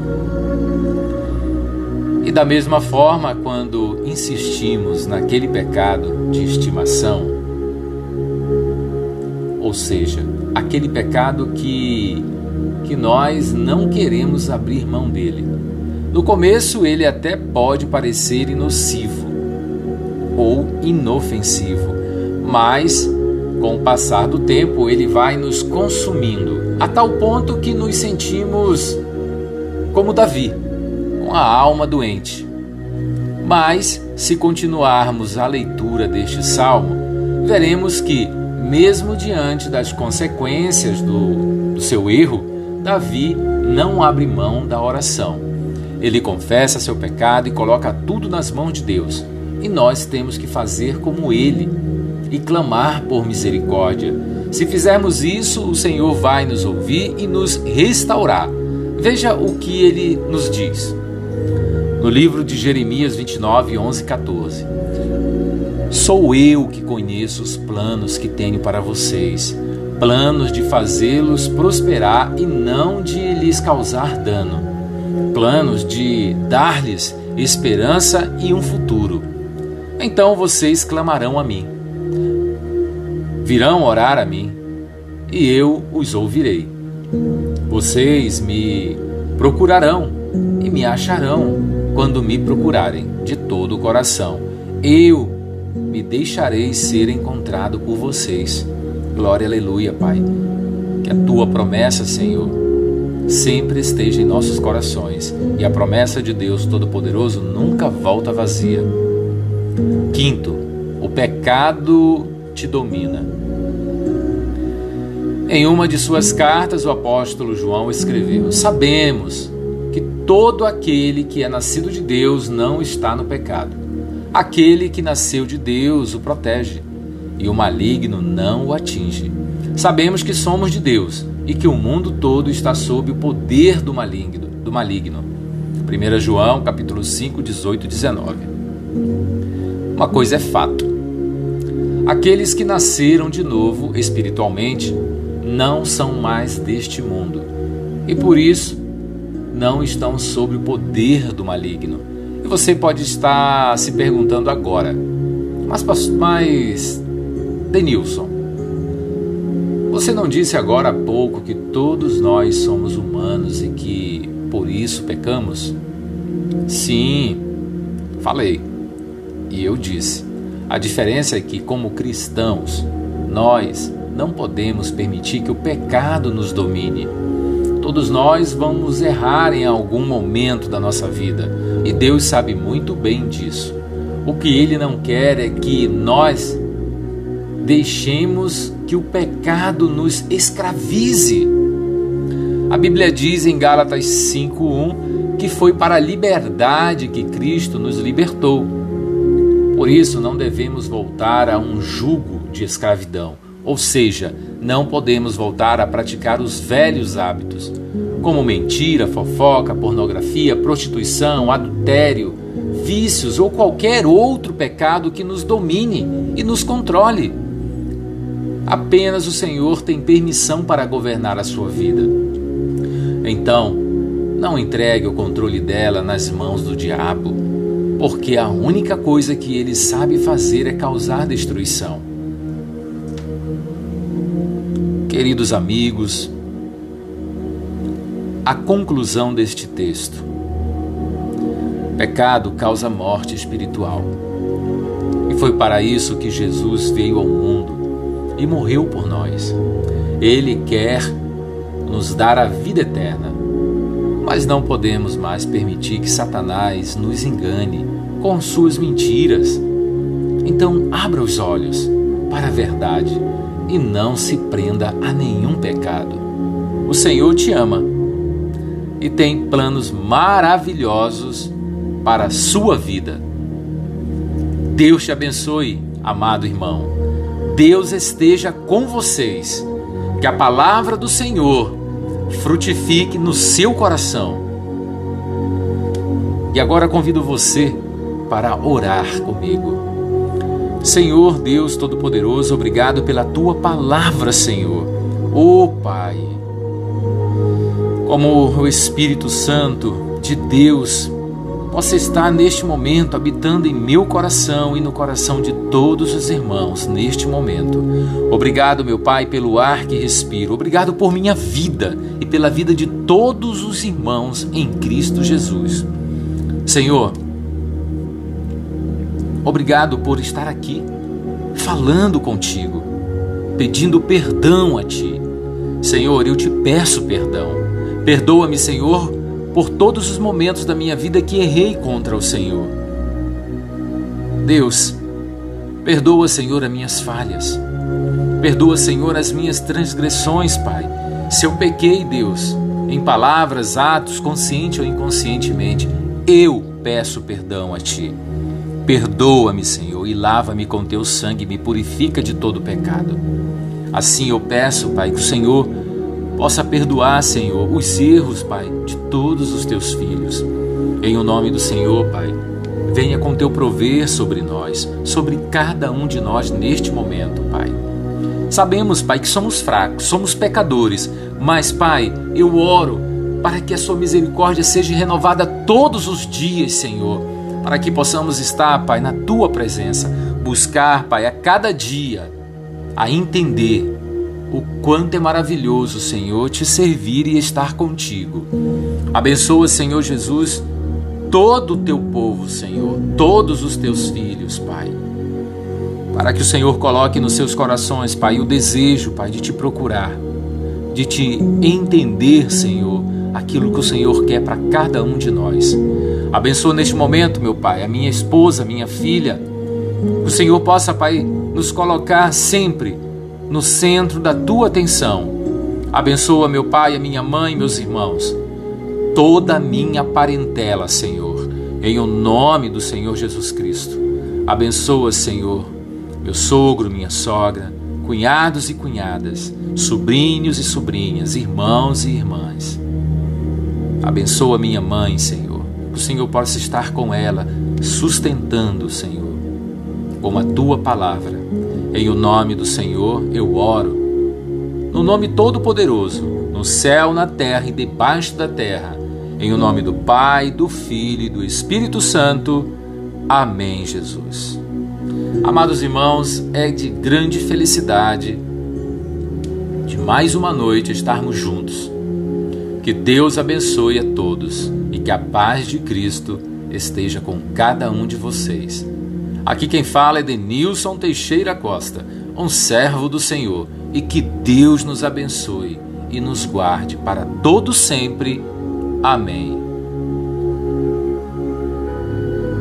E 2.23 2.31
da 2.31 2.45
mesma 2.45 2.79
forma, 2.79 3.35
quando 3.35 4.01
insistimos 4.05 5.07
naquele 5.07 5.47
pecado 5.47 6.29
de 6.31 6.43
estimação, 6.43 7.23
ou 9.59 9.73
seja, 9.73 10.23
aquele 10.53 10.87
pecado 10.87 11.47
que, 11.55 12.23
que 12.83 12.95
nós 12.95 13.51
não 13.51 13.89
queremos 13.89 14.49
abrir 14.49 14.85
mão 14.85 15.09
dele. 15.09 15.43
No 16.11 16.21
começo, 16.23 16.85
ele 16.85 17.05
até 17.05 17.35
pode 17.35 17.87
parecer 17.87 18.49
inocivo 18.49 19.25
ou 20.37 20.67
inofensivo, 20.81 21.94
mas 22.55 23.05
com 23.59 23.75
o 23.75 23.79
passar 23.79 24.29
do 24.29 24.39
tempo, 24.39 24.89
ele 24.89 25.07
vai 25.07 25.35
nos 25.35 25.61
consumindo, 25.61 26.77
a 26.79 26.87
tal 26.87 27.09
ponto 27.09 27.57
que 27.57 27.73
nos 27.73 27.97
sentimos 27.97 28.97
como 29.91 30.13
Davi 30.13 30.53
com 31.19 31.33
a 31.33 31.41
alma 31.41 31.85
doente. 31.85 32.47
Mas, 33.45 34.01
se 34.15 34.37
continuarmos 34.37 35.37
a 35.37 35.45
leitura 35.47 36.07
deste 36.07 36.45
salmo, 36.45 37.43
veremos 37.45 37.99
que, 37.99 38.25
mesmo 38.25 39.17
diante 39.17 39.67
das 39.67 39.91
consequências 39.91 41.01
do, 41.01 41.73
do 41.73 41.81
seu 41.81 42.09
erro, 42.09 42.41
Davi 42.81 43.35
não 43.35 44.01
abre 44.01 44.25
mão 44.25 44.65
da 44.65 44.81
oração. 44.81 45.41
Ele 45.99 46.21
confessa 46.21 46.79
seu 46.79 46.95
pecado 46.95 47.49
e 47.49 47.51
coloca 47.51 47.93
tudo 47.93 48.29
nas 48.29 48.49
mãos 48.49 48.71
de 48.71 48.81
Deus. 48.81 49.25
E 49.61 49.67
nós 49.67 50.05
temos 50.05 50.37
que 50.37 50.47
fazer 50.47 50.99
como 50.99 51.33
ele 51.33 51.94
e 52.31 52.39
clamar 52.39 53.03
por 53.03 53.25
misericórdia. 53.25 54.13
Se 54.51 54.65
fizermos 54.65 55.23
isso, 55.23 55.69
o 55.69 55.75
Senhor 55.75 56.13
vai 56.15 56.45
nos 56.45 56.65
ouvir 56.65 57.15
e 57.17 57.27
nos 57.27 57.55
restaurar. 57.57 58.49
Veja 58.99 59.33
o 59.33 59.55
que 59.57 59.83
ele 59.83 60.15
nos 60.15 60.49
diz 60.49 60.95
no 62.05 62.11
livro 62.11 62.43
de 62.43 62.55
Jeremias 62.55 63.15
29, 63.15 63.79
11 63.79 64.01
e 64.03 64.05
14. 64.05 64.65
Sou 65.89 66.35
eu 66.35 66.67
que 66.67 66.83
conheço 66.83 67.41
os 67.41 67.57
planos 67.57 68.15
que 68.15 68.27
tenho 68.27 68.59
para 68.59 68.79
vocês, 68.79 69.57
planos 69.99 70.51
de 70.51 70.61
fazê-los 70.61 71.47
prosperar 71.47 72.31
e 72.37 72.45
não 72.45 73.01
de 73.01 73.33
lhes 73.33 73.59
causar 73.59 74.19
dano, 74.19 75.33
planos 75.33 75.83
de 75.83 76.35
dar-lhes 76.47 77.15
esperança 77.35 78.31
e 78.39 78.53
um 78.53 78.61
futuro. 78.61 79.23
Então 79.99 80.35
vocês 80.35 80.83
clamarão 80.83 81.39
a 81.39 81.43
mim, 81.43 81.67
virão 83.45 83.83
orar 83.83 84.17
a 84.17 84.25
mim, 84.25 84.51
e 85.31 85.47
eu 85.47 85.83
os 85.93 86.15
ouvirei. 86.15 86.67
Vocês 87.69 88.39
me 88.39 88.97
procurarão 89.37 90.09
e 90.63 90.69
me 90.69 90.83
acharão 90.83 91.55
quando 91.93 92.23
me 92.23 92.39
procurarem 92.39 93.05
de 93.23 93.35
todo 93.35 93.75
o 93.75 93.79
coração. 93.79 94.39
Eu 94.81 95.29
me 95.75 96.01
deixarei 96.01 96.73
ser 96.73 97.07
encontrado 97.07 97.79
por 97.79 97.95
vocês. 97.95 98.65
Glória, 99.15 99.45
aleluia, 99.45 99.93
Pai. 99.93 100.19
Que 101.03 101.11
a 101.11 101.15
tua 101.15 101.45
promessa, 101.45 102.03
Senhor, 102.03 102.49
sempre 103.27 103.79
esteja 103.79 104.21
em 104.21 104.25
nossos 104.25 104.57
corações 104.57 105.33
e 105.59 105.63
a 105.63 105.69
promessa 105.69 106.21
de 106.21 106.33
Deus 106.33 106.65
Todo-Poderoso 106.65 107.41
nunca 107.41 107.89
volta 107.89 108.33
vazia. 108.33 108.83
Quinto, 110.13 110.55
o 110.99 111.09
pecado 111.09 112.25
te 112.55 112.65
domina. 112.65 113.34
Em 115.47 115.67
uma 115.67 115.87
de 115.87 115.99
suas 115.99 116.33
cartas, 116.33 116.85
o 116.85 116.89
apóstolo 116.89 117.55
João 117.55 117.91
escreveu: 117.91 118.51
Sabemos 118.51 119.51
que 119.93 120.01
todo 120.25 120.65
aquele 120.65 121.23
que 121.23 121.43
é 121.43 121.47
nascido 121.47 121.91
de 121.91 122.01
Deus 122.01 122.49
não 122.49 122.81
está 122.81 123.15
no 123.15 123.25
pecado. 123.25 123.77
Aquele 124.33 124.89
que 124.89 125.03
nasceu 125.03 125.45
de 125.45 125.57
Deus 125.57 126.15
o 126.15 126.19
protege, 126.19 126.81
e 127.37 127.47
o 127.47 127.53
maligno 127.53 128.23
não 128.23 128.65
o 128.65 128.73
atinge. 128.73 129.31
Sabemos 129.75 130.23
que 130.23 130.33
somos 130.33 130.71
de 130.71 130.79
Deus 130.79 131.23
e 131.45 131.53
que 131.53 131.67
o 131.67 131.73
mundo 131.73 132.11
todo 132.11 132.49
está 132.49 132.73
sob 132.73 133.11
o 133.11 133.15
poder 133.15 133.81
do 133.81 133.93
maligno. 133.93 134.47
Do 134.47 134.71
maligno. 134.71 135.23
1 135.87 136.19
João, 136.19 136.63
capítulo 136.63 137.03
5, 137.03 137.43
18 137.43 137.85
e 137.85 137.87
19. 137.87 138.35
Uma 139.95 140.07
coisa 140.07 140.37
é 140.37 140.39
fato. 140.39 140.83
Aqueles 142.07 142.55
que 142.55 142.63
nasceram 142.63 143.29
de 143.29 143.43
novo 143.43 143.95
espiritualmente 143.95 144.93
não 145.55 145.85
são 145.85 146.13
mais 146.13 146.59
deste 146.59 147.01
mundo. 147.01 147.41
E 148.07 148.13
por 148.13 148.37
isso 148.37 148.77
não 149.53 149.81
estão 149.81 150.19
sob 150.19 150.57
o 150.57 150.59
poder 150.59 151.31
do 151.31 151.45
maligno. 151.45 151.99
E 152.43 152.47
você 152.47 152.75
pode 152.75 153.01
estar 153.01 153.77
se 153.77 153.93
perguntando 153.93 154.49
agora, 154.49 154.95
mas, 155.67 156.07
mas 156.09 157.01
Denilson, 157.71 158.29
você 159.91 160.11
não 160.11 160.27
disse 160.27 160.57
agora 160.57 160.89
há 160.89 160.93
pouco 160.93 161.41
que 161.41 161.55
todos 161.55 162.19
nós 162.19 162.55
somos 162.57 162.97
humanos 162.97 163.63
e 163.63 163.69
que 163.69 164.29
por 164.51 164.69
isso 164.69 165.03
pecamos? 165.03 165.73
Sim, 166.67 167.37
falei. 168.19 168.61
E 169.49 169.63
eu 169.63 169.77
disse. 169.77 170.25
A 170.67 170.77
diferença 170.77 171.37
é 171.37 171.41
que, 171.41 171.59
como 171.59 171.91
cristãos, 171.91 172.83
nós 173.29 173.93
não 174.15 174.31
podemos 174.31 174.89
permitir 174.89 175.41
que 175.41 175.51
o 175.51 175.55
pecado 175.55 176.33
nos 176.33 176.53
domine. 176.53 177.07
Todos 177.81 178.09
nós 178.09 178.53
vamos 178.53 179.01
errar 179.01 179.53
em 179.53 179.65
algum 179.65 180.05
momento 180.05 180.69
da 180.69 180.79
nossa 180.79 181.07
vida 181.07 181.51
e 181.83 181.91
Deus 181.91 182.23
sabe 182.23 182.55
muito 182.55 182.95
bem 182.95 183.27
disso. 183.27 183.75
O 184.25 184.33
que 184.33 184.57
Ele 184.57 184.77
não 184.77 184.99
quer 184.99 185.39
é 185.39 185.49
que 185.49 185.87
nós 185.87 186.57
deixemos 187.65 188.73
que 188.87 188.95
o 188.95 189.01
pecado 189.01 189.89
nos 189.89 190.25
escravize. 190.29 191.47
A 192.69 192.77
Bíblia 192.77 193.11
diz 193.11 193.45
em 193.45 193.59
Gálatas 193.59 194.05
5:1 194.05 195.37
que 195.37 195.49
foi 195.49 195.73
para 195.73 195.95
a 195.95 195.99
liberdade 195.99 197.07
que 197.07 197.23
Cristo 197.23 197.77
nos 197.77 197.99
libertou. 197.99 198.65
Por 199.75 199.89
isso 199.89 200.21
não 200.21 200.37
devemos 200.37 200.87
voltar 200.87 201.49
a 201.49 201.59
um 201.59 201.81
jugo 201.81 202.49
de 202.51 202.63
escravidão, 202.63 203.35
ou 203.65 203.75
seja, 203.77 204.33
não 204.61 204.85
podemos 204.85 205.35
voltar 205.35 205.81
a 205.81 205.87
praticar 205.87 206.39
os 206.39 206.59
velhos 206.59 207.17
hábitos, 207.17 207.71
como 208.21 208.43
mentira, 208.43 209.07
fofoca, 209.07 209.73
pornografia, 209.73 210.55
prostituição, 210.55 211.51
adultério, 211.51 212.33
vícios 212.83 213.39
ou 213.39 213.49
qualquer 213.49 214.05
outro 214.05 214.53
pecado 214.53 215.11
que 215.11 215.23
nos 215.23 215.43
domine 215.43 216.33
e 216.35 216.43
nos 216.43 216.63
controle. 216.63 217.33
Apenas 218.67 219.27
o 219.27 219.31
Senhor 219.31 219.81
tem 219.81 219.99
permissão 219.99 220.63
para 220.63 220.85
governar 220.85 221.37
a 221.37 221.43
sua 221.43 221.69
vida. 221.69 222.01
Então, 223.25 223.73
não 224.39 224.57
entregue 224.57 225.07
o 225.07 225.13
controle 225.13 225.59
dela 225.59 226.01
nas 226.01 226.29
mãos 226.29 226.61
do 226.61 226.75
diabo, 226.75 227.33
porque 227.97 228.37
a 228.37 228.47
única 228.47 228.97
coisa 228.97 229.35
que 229.35 229.57
ele 229.57 229.73
sabe 229.73 230.19
fazer 230.19 230.67
é 230.67 230.73
causar 230.73 231.25
destruição. 231.25 232.04
Queridos 235.15 235.53
amigos, 235.53 236.29
a 238.43 238.53
conclusão 238.53 239.33
deste 239.33 239.65
texto. 239.65 240.21
Pecado 241.97 242.51
causa 242.51 242.89
morte 242.89 243.33
espiritual. 243.33 244.03
E 245.29 245.35
foi 245.35 245.53
para 245.53 245.81
isso 245.81 246.17
que 246.17 246.29
Jesus 246.29 246.89
veio 246.89 247.17
ao 247.17 247.25
mundo 247.25 248.35
e 248.37 248.45
morreu 248.45 248.87
por 248.87 249.07
nós. 249.07 249.55
Ele 250.19 250.63
quer 250.65 251.01
nos 251.89 252.13
dar 252.13 252.37
a 252.37 252.43
vida 252.43 252.81
eterna. 252.81 253.31
Mas 254.25 254.45
não 254.45 254.61
podemos 254.61 255.15
mais 255.15 255.45
permitir 255.45 255.99
que 255.99 256.09
Satanás 256.09 256.97
nos 256.97 257.23
engane 257.23 257.85
com 258.21 258.41
suas 258.41 258.77
mentiras. 258.77 259.57
Então, 260.45 260.89
abra 260.91 261.23
os 261.23 261.39
olhos 261.39 261.89
para 262.29 262.47
a 262.47 262.51
verdade 262.51 263.17
e 263.67 263.77
não 263.77 264.15
se 264.15 264.37
prenda 264.37 264.93
a 265.01 265.11
nenhum 265.11 265.55
pecado. 265.55 266.15
O 266.87 266.93
Senhor 266.93 267.33
te 267.33 267.51
ama 267.51 267.83
e 269.01 269.09
tem 269.09 269.47
planos 269.47 269.91
maravilhosos 269.91 271.51
para 272.03 272.25
a 272.25 272.29
sua 272.29 272.77
vida. 272.77 273.19
Deus 274.75 275.03
te 275.05 275.11
abençoe, 275.11 275.81
amado 276.03 276.45
irmão. 276.45 276.83
Deus 277.55 277.91
esteja 277.91 278.51
com 278.51 278.87
vocês. 278.87 279.65
Que 280.19 280.27
a 280.27 280.33
palavra 280.33 280.97
do 280.97 281.07
Senhor 281.07 281.75
frutifique 282.41 283.17
no 283.17 283.33
seu 283.33 283.73
coração. 283.73 284.45
E 286.53 286.59
agora 286.59 286.87
convido 286.87 287.21
você 287.21 287.75
para 288.29 288.55
orar 288.55 289.21
comigo. 289.21 289.94
Senhor 290.85 291.39
Deus 291.39 291.75
Todo-Poderoso, 291.75 292.53
obrigado 292.53 293.01
pela 293.01 293.23
tua 293.23 293.55
palavra, 293.55 294.31
Senhor. 294.31 294.85
Oh 295.33 295.67
Pai, 295.81 296.15
como 298.05 298.55
o 298.55 298.67
Espírito 298.67 299.27
Santo 299.27 300.19
de 300.21 300.35
Deus 300.35 301.11
possa 301.71 301.95
estar 301.95 302.31
neste 302.31 302.63
momento 302.63 303.15
habitando 303.15 303.67
em 303.67 303.73
meu 303.73 304.05
coração 304.05 304.77
e 304.77 304.79
no 304.79 304.91
coração 304.91 305.41
de 305.41 305.51
todos 305.71 306.13
os 306.13 306.29
irmãos 306.29 306.85
neste 306.85 307.27
momento. 307.27 307.83
Obrigado, 308.29 308.85
meu 308.85 308.99
Pai, 308.99 309.25
pelo 309.25 309.57
ar 309.57 309.87
que 309.87 309.97
respiro. 309.97 310.53
Obrigado 310.53 310.93
por 310.93 311.11
minha 311.11 311.33
vida 311.33 311.97
e 312.21 312.27
pela 312.27 312.47
vida 312.47 312.75
de 312.75 312.85
todos 312.85 313.63
os 313.63 313.83
irmãos 313.83 314.47
em 314.53 314.67
Cristo 314.73 315.23
Jesus. 315.23 315.83
Senhor, 316.63 317.11
obrigado 319.45 319.99
por 319.99 320.19
estar 320.19 320.47
aqui 320.47 320.83
falando 321.55 322.19
contigo, 322.19 322.83
pedindo 323.57 324.01
perdão 324.01 324.77
a 324.77 324.83
ti. 324.83 325.21
Senhor, 325.81 326.27
eu 326.27 326.35
te 326.35 326.49
peço 326.49 327.03
perdão. 327.03 327.51
Perdoa-me, 328.03 328.57
Senhor, 328.57 329.11
por 329.53 329.69
todos 329.69 330.09
os 330.09 330.17
momentos 330.17 330.65
da 330.65 330.75
minha 330.75 330.95
vida 330.95 331.21
que 331.21 331.39
errei 331.39 331.75
contra 331.75 332.15
o 332.15 332.21
Senhor. 332.21 332.67
Deus, 334.45 334.95
perdoa, 335.83 336.27
Senhor, 336.27 336.63
as 336.63 336.71
minhas 336.71 336.99
falhas. 336.99 337.59
Perdoa, 338.41 338.77
Senhor, 338.77 339.15
as 339.15 339.31
minhas 339.31 339.59
transgressões, 339.59 340.57
Pai. 340.57 340.85
Se 341.31 341.45
eu 341.45 341.53
pequei, 341.53 342.03
Deus, 342.03 342.55
em 342.87 342.99
palavras, 342.99 343.77
atos, 343.77 344.19
consciente 344.19 344.79
ou 344.79 344.85
inconscientemente, 344.85 345.87
eu 346.27 346.63
peço 346.83 347.21
perdão 347.21 347.73
a 347.73 347.79
Ti. 347.79 348.13
Perdoa-me, 348.85 349.65
Senhor, 349.65 350.05
e 350.05 350.13
lava-me 350.13 350.65
com 350.65 350.85
Teu 350.85 351.03
sangue, 351.03 351.45
me 351.45 351.57
purifica 351.57 352.21
de 352.21 352.35
todo 352.35 352.61
pecado. 352.61 353.19
Assim 353.91 354.29
eu 354.29 354.39
peço, 354.39 354.89
Pai, 354.89 355.09
que 355.09 355.19
o 355.19 355.23
Senhor 355.23 355.67
possa 356.37 356.63
perdoar, 356.63 357.23
Senhor, 357.23 357.67
os 357.73 357.99
erros, 357.99 358.43
Pai, 358.43 358.69
de 358.85 358.95
todos 359.09 359.53
os 359.53 359.65
teus 359.65 359.93
filhos. 359.93 360.45
Em 361.01 361.17
o 361.17 361.23
nome 361.23 361.49
do 361.49 361.59
Senhor, 361.59 362.05
Pai, 362.11 362.31
venha 362.93 363.17
com 363.17 363.33
teu 363.33 363.49
prover 363.49 364.07
sobre 364.07 364.41
nós, 364.41 364.87
sobre 365.03 365.37
cada 365.49 365.91
um 365.91 366.07
de 366.07 366.21
nós 366.21 366.51
neste 366.51 366.91
momento, 366.91 367.41
Pai. 367.49 367.73
Sabemos, 368.51 369.01
Pai, 369.01 369.17
que 369.19 369.27
somos 369.27 369.61
fracos, 369.61 370.03
somos 370.03 370.35
pecadores, 370.35 371.09
mas, 371.39 371.71
Pai, 371.71 372.13
eu 372.35 372.55
oro 372.55 372.99
para 373.41 373.59
que 373.61 373.73
a 373.73 373.77
sua 373.77 373.95
misericórdia 373.95 374.63
seja 374.63 374.95
renovada 374.95 375.45
todos 375.45 376.07
os 376.07 376.27
dias, 376.27 376.73
Senhor, 376.73 377.34
para 377.65 377.79
que 377.79 377.89
possamos 377.89 378.39
estar, 378.39 378.85
Pai, 378.85 379.01
na 379.01 379.11
tua 379.11 379.49
presença, 379.49 380.07
buscar, 380.43 381.05
Pai, 381.05 381.25
a 381.25 381.31
cada 381.31 381.73
dia 381.73 382.31
a 382.95 383.09
entender 383.09 383.97
o 384.53 384.61
quanto 384.83 385.15
é 385.15 385.19
maravilhoso, 385.19 385.99
Senhor, 385.99 386.47
te 386.51 386.63
servir 386.63 387.25
e 387.25 387.39
estar 387.39 387.73
contigo. 387.73 388.45
Abençoa, 389.11 389.67
Senhor 389.67 389.99
Jesus, 390.03 390.63
todo 391.31 391.73
o 391.73 391.77
teu 391.77 391.97
povo, 391.97 392.47
Senhor, 392.47 392.99
todos 393.17 393.63
os 393.63 393.75
teus 393.75 394.11
filhos, 394.11 394.59
Pai. 394.59 394.91
Para 396.13 396.33
que 396.33 396.43
o 396.43 396.45
Senhor 396.45 396.77
coloque 396.77 397.19
nos 397.19 397.33
seus 397.33 397.55
corações, 397.55 398.13
Pai, 398.13 398.39
o 398.39 398.45
desejo, 398.45 399.13
Pai, 399.13 399.31
de 399.31 399.41
te 399.41 399.51
procurar, 399.51 400.15
de 400.93 401.03
te 401.03 401.23
entender, 401.63 402.53
Senhor, 402.53 403.03
aquilo 403.33 403.71
que 403.71 403.79
o 403.79 403.83
Senhor 403.83 404.23
quer 404.25 404.43
para 404.43 404.55
cada 404.69 405.03
um 405.03 405.17
de 405.17 405.31
nós. 405.31 405.75
Abençoa 406.35 406.73
neste 406.73 406.93
momento, 406.93 407.39
meu 407.39 407.55
Pai, 407.55 407.81
a 407.81 407.87
minha 407.87 408.09
esposa, 408.09 408.63
a 408.63 408.65
minha 408.65 408.87
filha. 408.87 409.39
Que 410.21 410.27
o 410.27 410.29
Senhor 410.29 410.59
possa, 410.59 410.93
Pai, 410.93 411.23
nos 411.23 411.71
colocar 411.71 412.33
sempre 412.33 412.97
no 413.49 413.61
centro 413.61 414.19
da 414.19 414.33
tua 414.33 414.67
atenção. 414.67 415.33
Abençoa 415.93 416.49
meu 416.49 416.65
pai, 416.65 416.93
a 416.93 416.99
minha 416.99 417.23
mãe, 417.23 417.55
meus 417.55 417.79
irmãos, 417.79 418.35
toda 419.15 419.55
a 419.55 419.59
minha 419.61 420.03
parentela, 420.03 420.89
Senhor, 420.89 421.49
em 421.81 421.97
o 421.97 422.05
nome 422.05 422.69
do 422.69 422.81
Senhor 422.81 423.15
Jesus 423.15 423.53
Cristo. 423.53 423.97
Abençoa, 424.45 425.13
Senhor, 425.13 425.63
meu 426.21 426.33
sogro, 426.33 426.91
minha 426.91 427.09
sogra, 427.09 427.71
cunhados 428.05 428.69
e 428.69 428.73
cunhadas, 428.73 429.53
sobrinhos 429.73 430.59
e 430.59 430.65
sobrinhas, 430.65 431.37
irmãos 431.37 432.03
e 432.03 432.09
irmãs. 432.09 432.77
Abençoa 434.03 434.57
minha 434.57 434.81
mãe, 434.81 435.17
Senhor, 435.17 435.44
o 435.95 435.99
Senhor 435.99 436.27
possa 436.27 436.57
estar 436.57 436.91
com 436.93 437.13
ela, 437.13 437.47
sustentando, 437.81 438.89
Senhor, 438.89 439.33
com 440.21 440.37
a 440.37 440.43
tua 440.43 440.77
palavra 440.77 441.45
em 441.95 442.09
o 442.09 442.13
nome 442.13 442.55
do 442.55 442.65
Senhor 442.65 443.23
eu 443.31 443.55
oro. 443.55 444.89
No 444.91 445.01
nome 445.01 445.29
todo-poderoso, 445.29 446.21
no 446.21 446.65
céu, 446.65 447.13
na 447.13 447.25
terra 447.25 447.69
e 447.69 447.71
debaixo 447.71 448.35
da 448.35 448.49
terra. 448.49 448.97
Em 449.39 449.53
o 449.53 449.57
nome 449.57 449.81
do 449.81 449.93
Pai, 449.93 450.51
do 450.51 450.67
Filho 450.67 451.23
e 451.23 451.29
do 451.29 451.41
Espírito 451.41 452.01
Santo. 452.01 452.69
Amém, 453.29 453.85
Jesus. 453.85 454.59
Amados 455.41 455.81
irmãos, 455.81 456.45
é 456.51 456.69
de 456.69 456.89
grande 456.89 457.39
felicidade 457.39 458.37
de 459.85 459.97
mais 459.97 460.35
uma 460.35 460.51
noite 460.51 460.91
estarmos 460.91 461.37
juntos. 461.37 461.89
Que 462.85 462.93
Deus 462.93 463.39
abençoe 463.39 463.97
a 463.97 464.03
todos 464.03 464.71
e 464.91 464.99
que 464.99 465.09
a 465.09 465.17
paz 465.17 465.65
de 465.65 465.79
Cristo 465.79 466.39
esteja 466.69 467.19
com 467.19 467.41
cada 467.55 467.89
um 467.89 468.05
de 468.05 468.15
vocês. 468.15 468.85
Aqui 469.43 469.67
quem 469.67 469.83
fala 469.83 470.19
é 470.19 470.21
Denilson 470.21 470.95
Teixeira 470.95 471.55
Costa, 471.55 472.05
um 472.37 472.47
servo 472.47 473.09
do 473.09 473.19
Senhor, 473.19 473.67
e 473.91 474.03
que 474.03 474.21
Deus 474.21 474.83
nos 474.83 475.03
abençoe 475.03 475.79
e 476.11 476.21
nos 476.21 476.45
guarde 476.45 476.95
para 476.95 477.25
todo 477.25 477.73
sempre. 477.73 478.39
Amém. 479.01 479.64